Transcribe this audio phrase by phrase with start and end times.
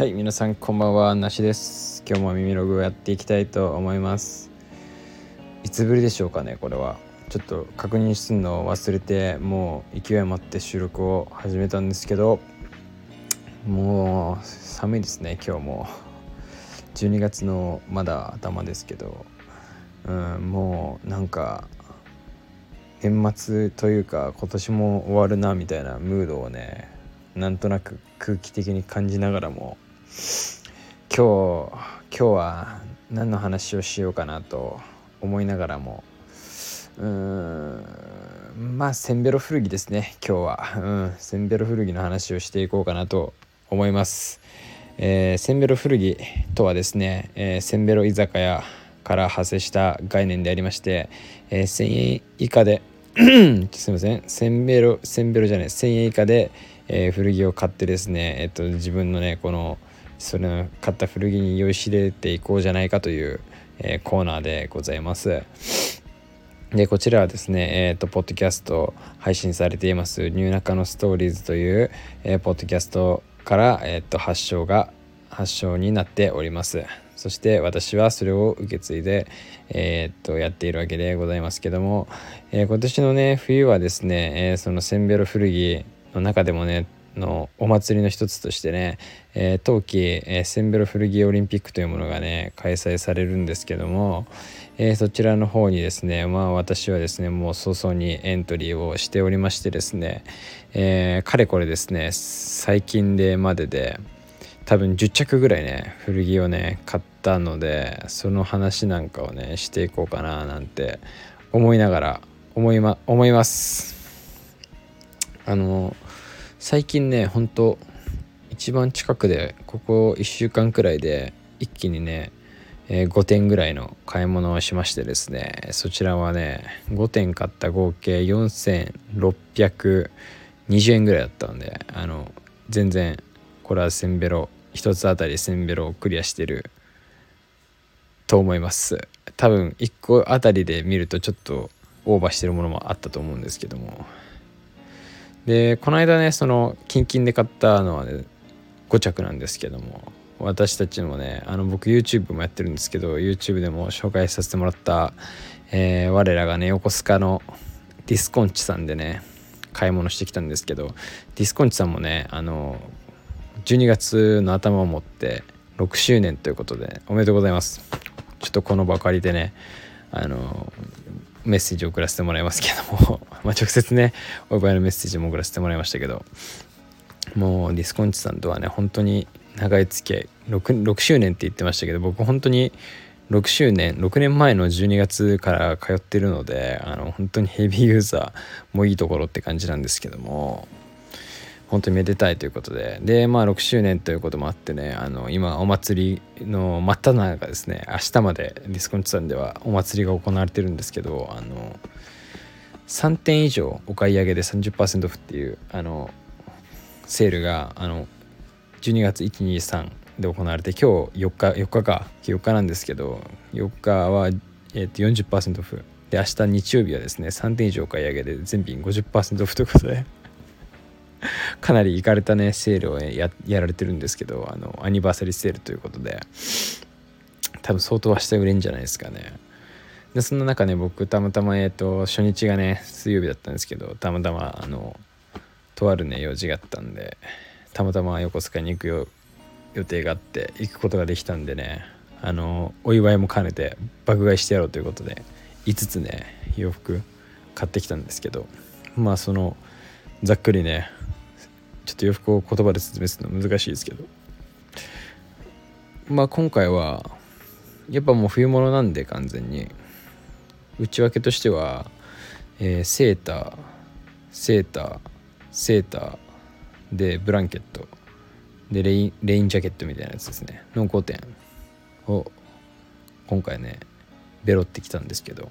[0.00, 1.14] はい皆さんこんばんは。
[1.14, 2.02] なしです。
[2.08, 4.50] 今日も耳ログをやっていきたいと思います。
[5.62, 6.96] いつぶりでしょうかねこれは。
[7.28, 12.40] ちょっと確認するのを忘れてもう勢い余って収録を始めたんですけど
[13.68, 15.86] もう寒いですね今日も。
[16.94, 19.26] 12月のまだ頭ですけど。
[20.08, 21.68] うんもうなんか
[23.02, 26.88] 年末というか今年も終わるなみたいなムードをね
[27.34, 29.76] なんとなく空気的に感じながらも
[30.10, 31.72] 今日
[32.10, 32.80] 今日は
[33.12, 34.80] 何の話をしようかなと
[35.20, 36.02] 思いながらも
[36.98, 43.34] うーんまあセンベロ古着ですね今日は、うん、センベロ古着の話をしていこうかなと
[43.70, 44.40] 思います、
[44.98, 46.16] えー、センベロ古着
[46.56, 48.64] とはですね、えー、センベロ居酒屋
[49.04, 51.08] から派生した概念でありまして、
[51.50, 52.82] えー、1000円以下で
[53.70, 56.50] すいませんセンベロセンベロじゃない1000円以下で、
[56.88, 59.78] えー、古着を買ってですね、えっと、自分のねこの
[60.20, 63.40] その買った古着に酔いしれていこうじゃないかという、
[63.78, 65.42] えー、コーナーでございます。
[66.72, 71.90] でこちらはですね、えーと、ポッドキャスト配信されています「ニューナカのストーリーズ」という、
[72.22, 74.92] えー、ポッドキャストから、えーと、発祥が
[75.30, 76.84] 発祥になっております
[77.16, 79.26] そして私はそれを受け継いで、
[79.68, 82.06] えー、とやっているわけでございますけども、
[82.52, 85.84] えー、今年のね冬はですね、えー、そのセンベロ古着
[86.14, 88.98] の中でもねのお祭りの一つとしてね、
[89.34, 94.26] えー、冬季、えー、センベロ古着オリンピックというものがね開催されるんですけども、
[94.78, 100.24] えー、そちらの方にですねまあ私はですねもう早々にエントリーをしておりましてですね、
[100.74, 103.98] えかれこれですね最近でまでで
[104.66, 111.00] 多分10着ぐらいね古着をね買ったのでその話なんかをねしていこうかななんて
[111.52, 112.20] 思いながら
[112.54, 113.96] 思いま思います。
[115.46, 115.96] あの
[116.62, 117.78] 最近ねほんと
[118.50, 122.32] 一番近くでここ1週間くらいで一気にね、
[122.90, 130.10] え、5点ぐらいの買い物をしましてですねそちらはね5点買った合計4620
[130.92, 132.30] 円ぐらいだったんであの
[132.68, 133.16] 全然
[133.62, 136.70] これはセンベロ1つあたりセンベロをクリアしてる
[138.26, 139.08] と思います。
[139.38, 141.70] 多分1個あたりで見るとちょっと
[142.04, 144.04] オーバーしてるものもあったと思うんですけども。
[145.46, 148.24] でこの間ねそのキンキンで買ったのはね
[148.88, 155.12] 5着なんですけども私たちもねあの僕 YouTube もやってるんですけど YouTube でも紹介させてもらった、
[155.70, 157.42] えー、我らがね横須賀の
[158.06, 159.22] ディスコンチさんでね
[159.72, 160.88] 買い物してきたんですけど
[161.36, 162.80] ディスコンチさんもねあの
[163.64, 165.44] 12月の頭をもって
[165.76, 167.80] 6周年ということでおめでとうございます。
[168.40, 169.52] ちょっとこの場借りてね
[170.10, 170.72] あの
[171.50, 173.20] メッセージを送らせてもらいますけども。
[173.44, 174.12] ま直接ね
[174.48, 176.24] お祝いのメッセージも送らせてもらいましたけど。
[177.36, 182.72] もうディスコンチさんとはね本当に長い付き合い 6, 6周年って言ってましたけど僕本当に
[183.30, 190.66] 6周年6年前の12月から通ってるのであの本当にヘビーユーザーもいいところって感じなんですけども。
[191.70, 192.98] 本当にめでたいということで。
[193.02, 201.78] でまあ6周年ということもあってねあの今お祭りの真っ只中ですね明日までディスコンチさんではお祭りが行われてるんですけどあの
[202.88, 206.10] 3点以上お買い上げで30%オフっていうあの
[207.06, 208.08] セールがあの
[208.82, 213.20] 12月123で行われて今日4日4日か4日なんですけど
[213.54, 215.84] 4日は、えー、と40%オフ。
[216.10, 220.04] で明日日曜日はですね3点以上お買い上げで全品50%オフということで。
[221.60, 223.30] かなりいかれたねセールをや
[223.60, 226.20] られてるんですけどあのアニバーサリーセールということで。
[227.62, 229.32] 多分相当明日売れんじゃないですかね。
[230.14, 234.98] でそんな中ね僕たまたまえっ、と初日がね水曜日だったんですけどたまたまあの
[235.76, 237.16] とあるね用事があったんで
[237.72, 239.06] たまたま横須賀に行くよ
[239.74, 241.84] 予定があって行くことができたんでね
[242.22, 245.22] あのお祝いも兼ねて爆買いしてやろうということで
[245.66, 246.26] 5つね
[246.56, 247.02] 洋服
[247.54, 248.48] 買ってきたんですけど
[248.96, 249.56] まあその
[250.24, 250.90] ざっくりね
[251.90, 254.04] ちょっと洋服を言葉で説明するの難しいですけど。
[256.08, 257.04] まあ今回は
[257.88, 259.68] やっぱもう冬物なんで完全に。
[260.78, 261.90] 内訳としては、
[262.58, 263.52] えー、セーター
[264.30, 264.98] セーター
[265.50, 267.86] セーターでブランケット
[268.70, 270.62] でレインレインジャケットみたいなやつですね。
[270.74, 271.18] の5点
[272.06, 272.30] を
[273.26, 273.80] 今回ね
[274.44, 275.50] ベロってきたんですけど。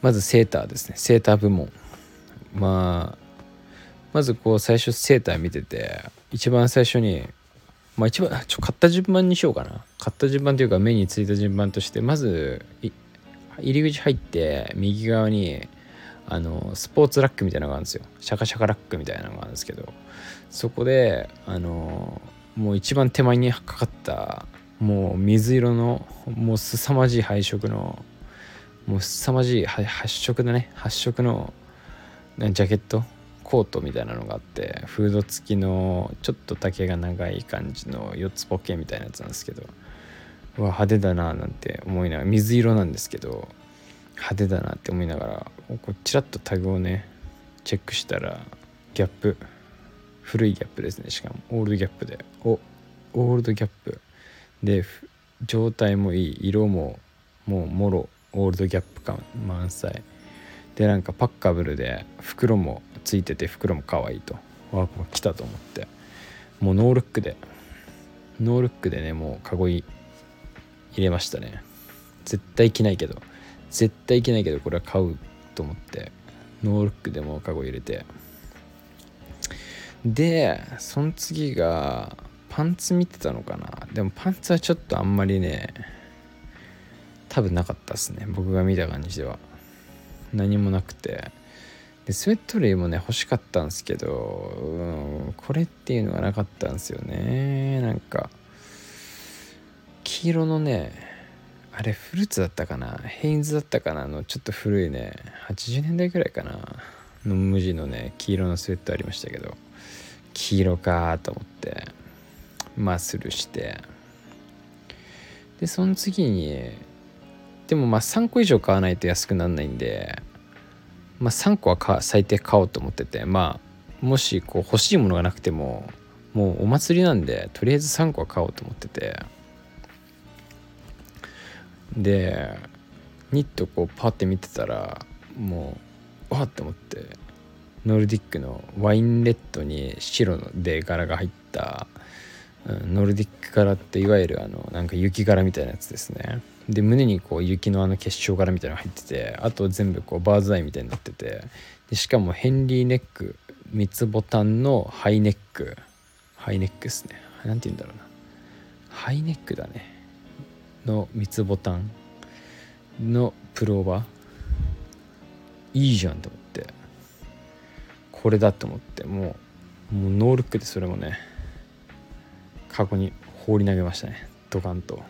[0.00, 0.94] まずセーターですね。
[0.96, 1.72] セーター部門。
[2.54, 3.17] まあ
[4.18, 7.22] まずこう最初セーター見てて一番最初に
[7.96, 9.84] まあ一番ちょ買った順番にしようかな。
[9.96, 12.66] 買った順番というか目についた順番としてまず
[13.60, 15.68] 入り口入って右側に
[16.26, 18.02] あのスポーツラックみたいなのがあるんですよ。
[18.18, 19.92] シャカシャカラックみたいなのがあるんですけど。
[20.50, 22.20] そこであの
[22.56, 24.46] もう一番手前にかかった
[24.80, 28.04] もう水色のもう凄まじい配色の
[28.88, 31.52] もう凄まじい発色だね発色の
[32.36, 33.04] ジャケット
[33.48, 43.48] コートみたいなのがあってフード付きのちょっと丈が長い感じの4つポケみたいなやつなんですけどうわ派手だななんて思いながら水色なんですけど
[44.16, 45.46] 派手だなって思いながら
[45.80, 47.08] こちらっとタグをね
[47.64, 48.38] チェックしたら
[48.92, 49.38] ギャップ
[50.20, 51.08] 古いギャップですね。
[51.08, 52.60] しかもオールドギャップでお
[53.14, 53.98] オールドギャップ。
[54.62, 54.84] で
[55.46, 56.98] 状態もいい色も
[57.46, 60.02] もうもろオールドギャップ感満載。
[60.78, 64.36] でなんかパッカブルで袋もついてて袋も可愛いと。
[64.70, 65.88] わあ来たと思って。
[66.60, 67.36] もうノールックで。
[68.40, 69.82] ノールックでねもうカゴに
[70.92, 71.64] 入れましたね。
[72.24, 73.20] 絶対着ないけど。
[73.70, 75.18] 絶対着ないけどこれは買う
[75.56, 76.12] と思って。
[76.62, 78.06] ノールックでもカゴ入れて。
[80.04, 82.16] でその次が
[82.50, 83.88] パンツ見てたのかな。
[83.92, 85.74] でもパンツはちょっとあんまりね
[87.28, 88.26] 多分なかったっすね。
[88.28, 89.40] 僕が見た感じでは。
[90.32, 91.30] 何もなくて。
[92.06, 97.82] でスウェット類もね欲しかったんですけど、うん、これっていうのがなかったんですよね。
[97.82, 98.30] なんか
[100.04, 100.92] 黄色のね
[101.76, 102.98] あれフルーツだったかな？
[103.04, 104.06] ヘインズだったかな？
[104.08, 105.16] のちょっと古いね
[105.50, 106.58] 80年代ぐらいかな？
[107.26, 109.54] の無地のね黄色のスウェットありましたけど。
[110.32, 111.88] 黄色かと思って
[112.76, 113.82] まあスルーして。
[115.60, 116.70] でその次に
[117.68, 120.20] でもまあ3個以上買わないと安くならないんで
[121.20, 123.60] まあ3個は最低買おうと思っててま
[124.02, 125.88] あもしこう欲しいものがなくても
[126.32, 129.20] もうお祭りなんでとりあえず3個は買おうと思ってて
[131.96, 132.58] で
[133.32, 135.04] ニットこうパッて見てたら
[135.38, 135.76] も
[136.30, 137.06] うわって思って
[137.84, 141.86] ノルディックのワインレッドに白で柄が入った、
[142.66, 146.40] ノルディック柄っていわゆるあのなんか雪柄みたいなやつですね。
[146.68, 151.44] で胸にこう雪のあの結晶柄みたいなのが入っててあと全部こうバーズアイみたいになってて
[151.88, 153.36] でしかもヘンリーネック
[153.70, 155.76] 三つボタンのハイネック
[156.48, 157.20] ハイネックですね。
[157.44, 158.02] 何て言うんだろうな。
[158.88, 159.84] ハイネックだね。
[160.86, 161.90] の三つボタン
[163.00, 164.04] のプルオーバー。
[165.74, 166.72] いいじゃんと思って。
[168.12, 169.04] これだと思って。
[169.04, 169.36] も
[169.92, 171.18] うもうノールックでそれもね
[172.68, 173.12] 過去に
[173.46, 174.28] 放り投げましたね。
[174.48, 175.02] ドカンと。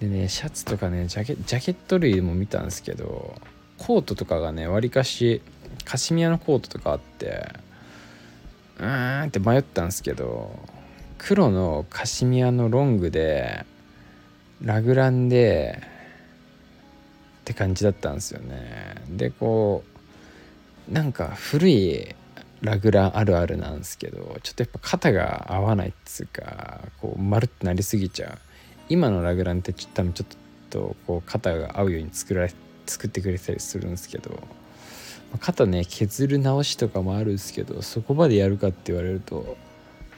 [0.00, 3.34] でねシャツとかねジャケジャケット類も見たんですけど
[3.78, 5.42] コートとかがねわりかし
[5.84, 7.48] カシミヤのコートとかあって
[8.78, 10.58] うーんって迷ったんですけど
[11.18, 13.64] 黒のカシミヤのロングで
[14.62, 15.82] ラグランで
[17.40, 18.94] って感じだったんですよね。
[19.10, 19.84] でこ
[20.88, 22.14] うなんか古い
[22.62, 28.38] ラグランあるあるなんですけどちょっとやっぱ肩が合わないっつうかこう丸ってなりすぎちゃう。
[28.88, 30.36] 今のラグランって多分ちょっ
[30.70, 32.52] とこう肩が合うように作られ
[32.86, 34.42] 作ってくれたりするんですけど
[35.40, 39.56] 肩ね削る直しとかもあるんですけどそこまでやるかって言われると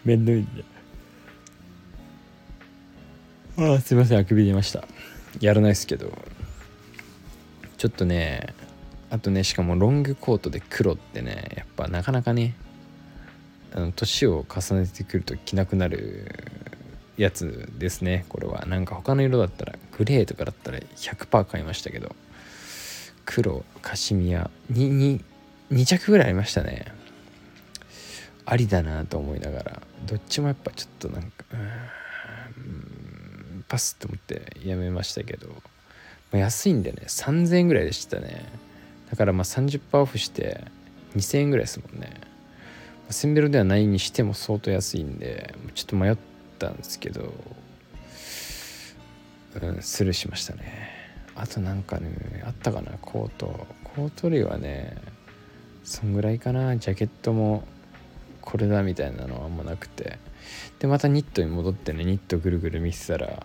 [0.04, 0.64] 面倒いんで。
[3.58, 4.84] ああすいませんあくび出ました。
[5.40, 6.12] やらないですけど
[7.78, 8.54] ちょっとね
[9.10, 12.54] あとねしかもロングコートで黒ってねやっぱなかなかね
[13.94, 16.30] 年を重ねてくると着なくなる
[17.16, 18.24] やつですね。
[18.28, 18.66] これは。
[18.66, 22.14] なんか他の色だったらグレーとかだったら100%買いましたけど
[23.24, 25.20] 黒カシミヤに
[25.70, 26.86] 2, 2着ぐらいありましたね。
[28.44, 35.48] ありだなと思いながらどっちもやっぱちょっとなんかうんパスと思ってやめましたけど、
[36.32, 38.46] 安いんでね3000円ぐらいでしたね。
[39.10, 40.62] だからまあ30%オフして
[41.16, 42.20] 2000円ぐらいですもんね。
[43.10, 47.32] センベロではないにしても相当安いんでちょっと迷ってたんですけど
[49.60, 50.94] うんスルーしましたね。
[51.34, 53.66] あとなんかねあったかなコート。
[53.84, 54.96] コート類はね
[55.84, 56.76] そんぐらいかな。
[56.76, 57.66] ジャケットも
[58.42, 60.18] これだみたいなのはあんまなくて。
[60.78, 63.44] でまたニットに戻ってねニットぐるぐる見てたら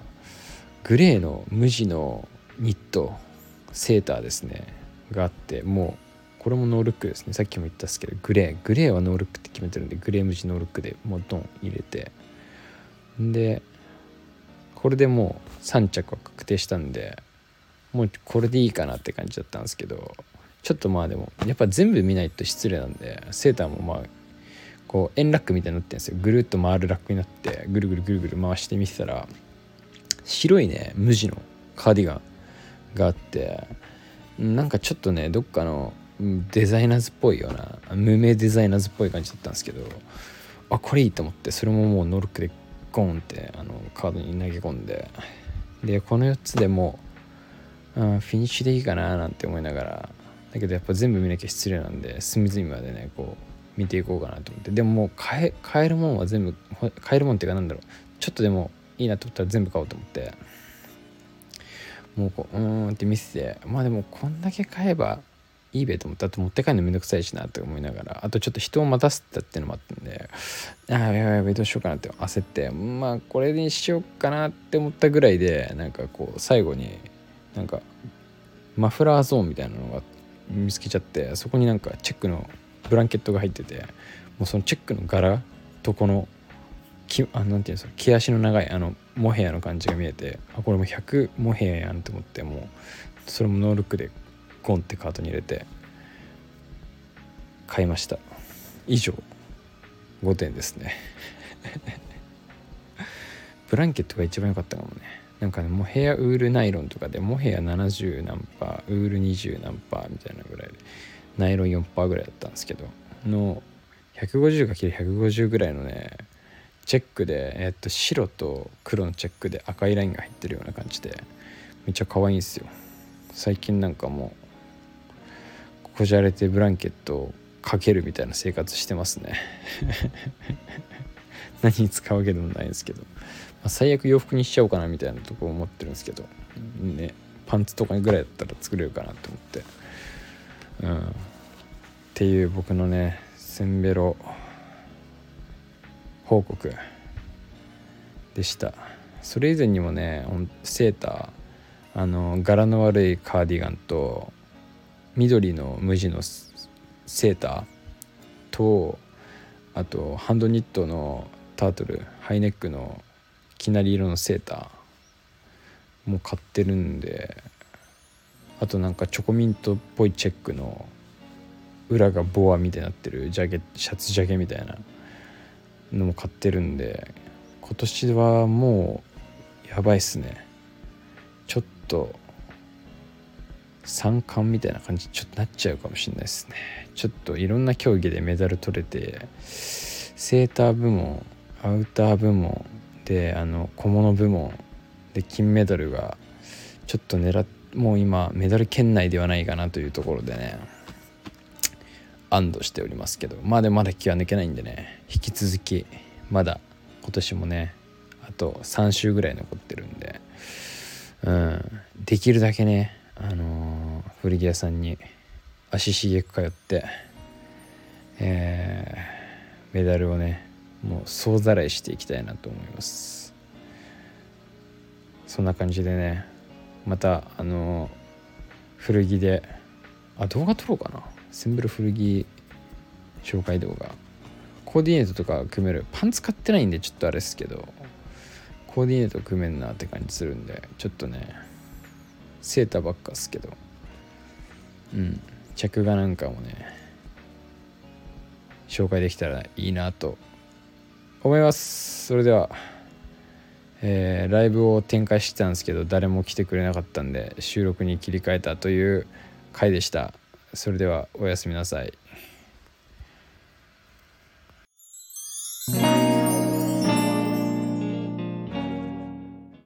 [0.84, 2.28] グレーの無地の
[2.60, 3.14] ニット
[3.72, 4.68] セーターですね。
[5.12, 5.98] があっても
[6.40, 7.34] うこれもノールックですね。
[7.34, 8.66] さっきも言ったんですけどグレー。
[8.66, 12.12] グレーはノールックって決めてるんでグレー無地ノールックでもうドン入れて。
[13.20, 13.62] で
[14.76, 17.22] これでもう3着は確定したんで
[17.94, 20.16] もうこれでいいかなって感じだったんですけど
[20.64, 24.06] ちょっとまあでもやっぱ全部見ないと失礼なんでセーターもまあ
[24.88, 26.18] こう円ラックみたいになってるんですよ。
[26.22, 29.28] ぐるっと回るラックになってぐるぐるぐるぐる回してみてたら
[30.26, 31.42] 白いね無地の
[31.76, 32.22] カーディガン
[32.96, 33.68] があって
[34.38, 35.94] なんかちょっとねどっかの
[36.52, 39.88] デザイナーズっぽいような無名デザイナーズっぽい感じだったんですけど
[40.70, 42.52] あこれいいと思ってそれももうノルックで
[42.92, 45.10] ゴンってあのカードに投げ込んで
[45.84, 47.00] でこの4つでも
[47.96, 50.10] う、ん、フィニッシュでいいかななんて思いながら
[50.54, 54.72] だけどやっぱ全部見なきゃ失礼なんで隅々までねこう見ていこうかなと思って。
[54.72, 56.56] でももう買え買えるもんは全部
[57.02, 57.88] 買えるもんっていうかなんだろう。
[58.20, 60.34] ちょっとでもいいなと思ったら全部買おうと思って。
[62.18, 65.20] もうこううーんって見せてまあでもこんだけ買えば
[65.74, 70.30] いいべと思ったと持って帰るのめんどくさいしなって思いながらあとちょっと人を待たせたっていうのもあったんで
[70.90, 77.00] ああやばいやばいどうしようかなって焦ってまあこれにしようかなって思ったぐらいでなんかこう最後に
[77.56, 77.82] なんか
[78.76, 80.02] マフラーゾーンみたいなのが
[80.50, 82.50] 見つけちゃってそこになんかチェックの
[82.90, 83.86] ブランケットが入ってて
[84.40, 85.42] もうそのチェックの柄
[85.84, 86.28] とこの
[87.08, 92.70] きあなんていうんですか毛足の長いあのモヘアの感じが見えてあこれも100モヘアやんと思っても
[93.28, 94.10] うそれもノールックで
[94.64, 95.66] ゴンってカートに入れて
[97.68, 98.18] 買いました。
[98.88, 99.14] 以上
[100.24, 100.96] 5点ですね。
[103.70, 105.02] ブランケットが一番良かったかもね。
[105.40, 110.76] なんかねモヘアウールナイロンとかでモヘア70何パーウール20何パーみたいなぐらいで
[111.38, 112.86] ナイロン4パーぐらいだったんですけど
[113.26, 113.64] の
[114.18, 116.12] 150×150 ぐらいのね
[116.86, 121.24] チェックで、えっと、白と黒のチェックで赤いラインが入ってるような感じで
[121.86, 122.68] めっちゃ可愛いんですよ。
[123.34, 124.41] 最近なんかもう
[125.98, 129.34] こじゃれてブランケットをかけるみたいな生活してますね。
[131.62, 133.08] 何に使うわけでもないんですけど、ま
[133.66, 136.24] あ、最悪洋服にしちゃおうかなみたいなとこ思ってるんですけど。
[136.80, 137.14] ね
[137.46, 139.64] パンツとかぐらいだったら作れるかなと思って。
[140.84, 140.98] うん。
[141.00, 141.12] っ
[142.14, 144.16] ていう僕のねセンベロ
[146.24, 146.74] 報告
[148.36, 148.74] でした。
[149.22, 150.26] それ以前にもね
[150.64, 154.32] セーターあの柄の悪いカーディガンと
[155.16, 157.64] 緑の無地のセーター
[158.52, 158.98] と
[159.74, 163.02] あとハンドニットのタートルハイネックの
[163.58, 167.38] きなり色のセーターも買ってるんで
[168.60, 170.86] あとなんかチョコミントっぽいチェックの
[171.90, 174.78] 裏がボアみたいになってるジャケシャツジャケみたいな
[175.92, 177.14] のも買ってるんで
[177.62, 179.04] 今年はも
[179.66, 180.46] うやばいっすね。
[181.48, 182.14] ちょっと
[183.84, 186.56] 三冠みたいな感じちょっとなっちゃうかもしれないですね。
[186.96, 191.26] ちょっといろんな競技でメダル取れてセーター部門
[191.64, 192.66] アウター部門
[193.06, 194.54] であの小物部門
[195.14, 196.18] で金メダルが
[196.88, 197.46] ちょっと狙っ
[197.76, 200.60] もう今メダル圏内ではないかなというところでね
[202.30, 203.38] 安堵しておりますけど。
[203.44, 205.86] まあでもまだ気は抜けないんでね引き続き
[206.30, 206.60] まだ
[207.02, 207.74] 今年もね
[208.28, 210.22] あと3週ぐらい残ってるんで
[211.24, 214.98] うんできるだけねあのー、古着屋さんに
[215.70, 216.86] 足しげく通って
[218.24, 220.48] えー、メダルをね
[220.84, 223.34] もう総ざらいしていきたいなと思います。
[225.26, 226.26] そんな感じでね
[226.86, 227.90] またあのー、
[228.78, 229.42] 古着で
[230.18, 231.02] あ動画撮ろうかな。
[231.32, 232.26] センブル古着
[233.24, 233.92] 紹介動画。
[234.66, 235.86] コーディネートとか組める。
[235.92, 237.68] パンツ買ってないんでちょっとあれですけど
[238.68, 241.36] コーディネート組めんなって感じするんでちょっとね
[242.42, 243.50] セーターばっかっすけど。
[244.94, 245.22] うん。
[245.56, 246.66] 着画なんかもね
[248.68, 250.18] 紹介できたらいいなと
[251.24, 252.08] 思います。
[252.08, 252.50] それでは
[253.84, 259.08] えー、ライブを展開してたんですけど誰も来てくれなかったんで収録に切り替えたという
[259.54, 260.14] 回でした。
[260.54, 261.94] それではおやすみなさい。